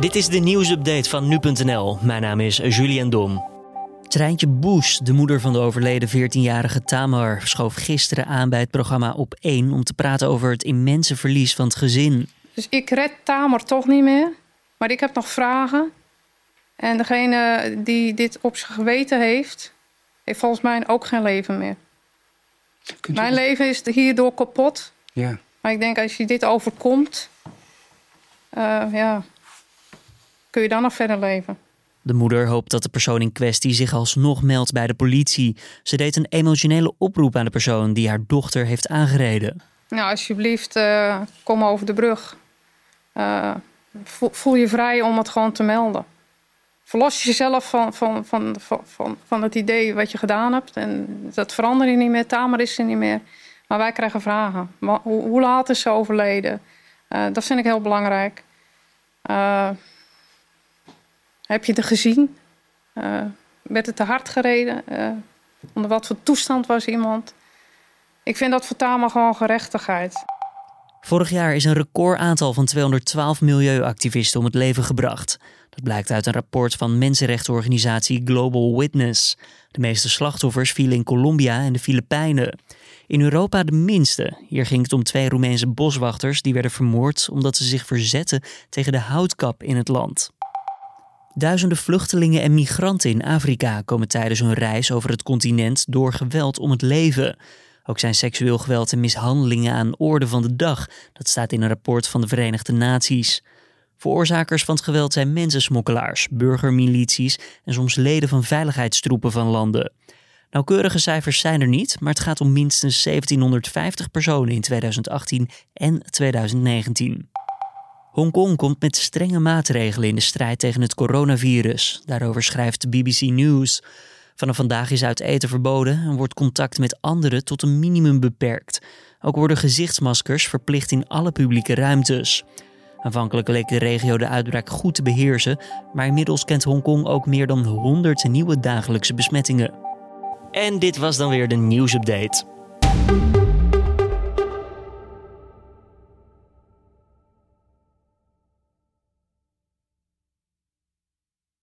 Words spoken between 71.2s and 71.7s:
jaar is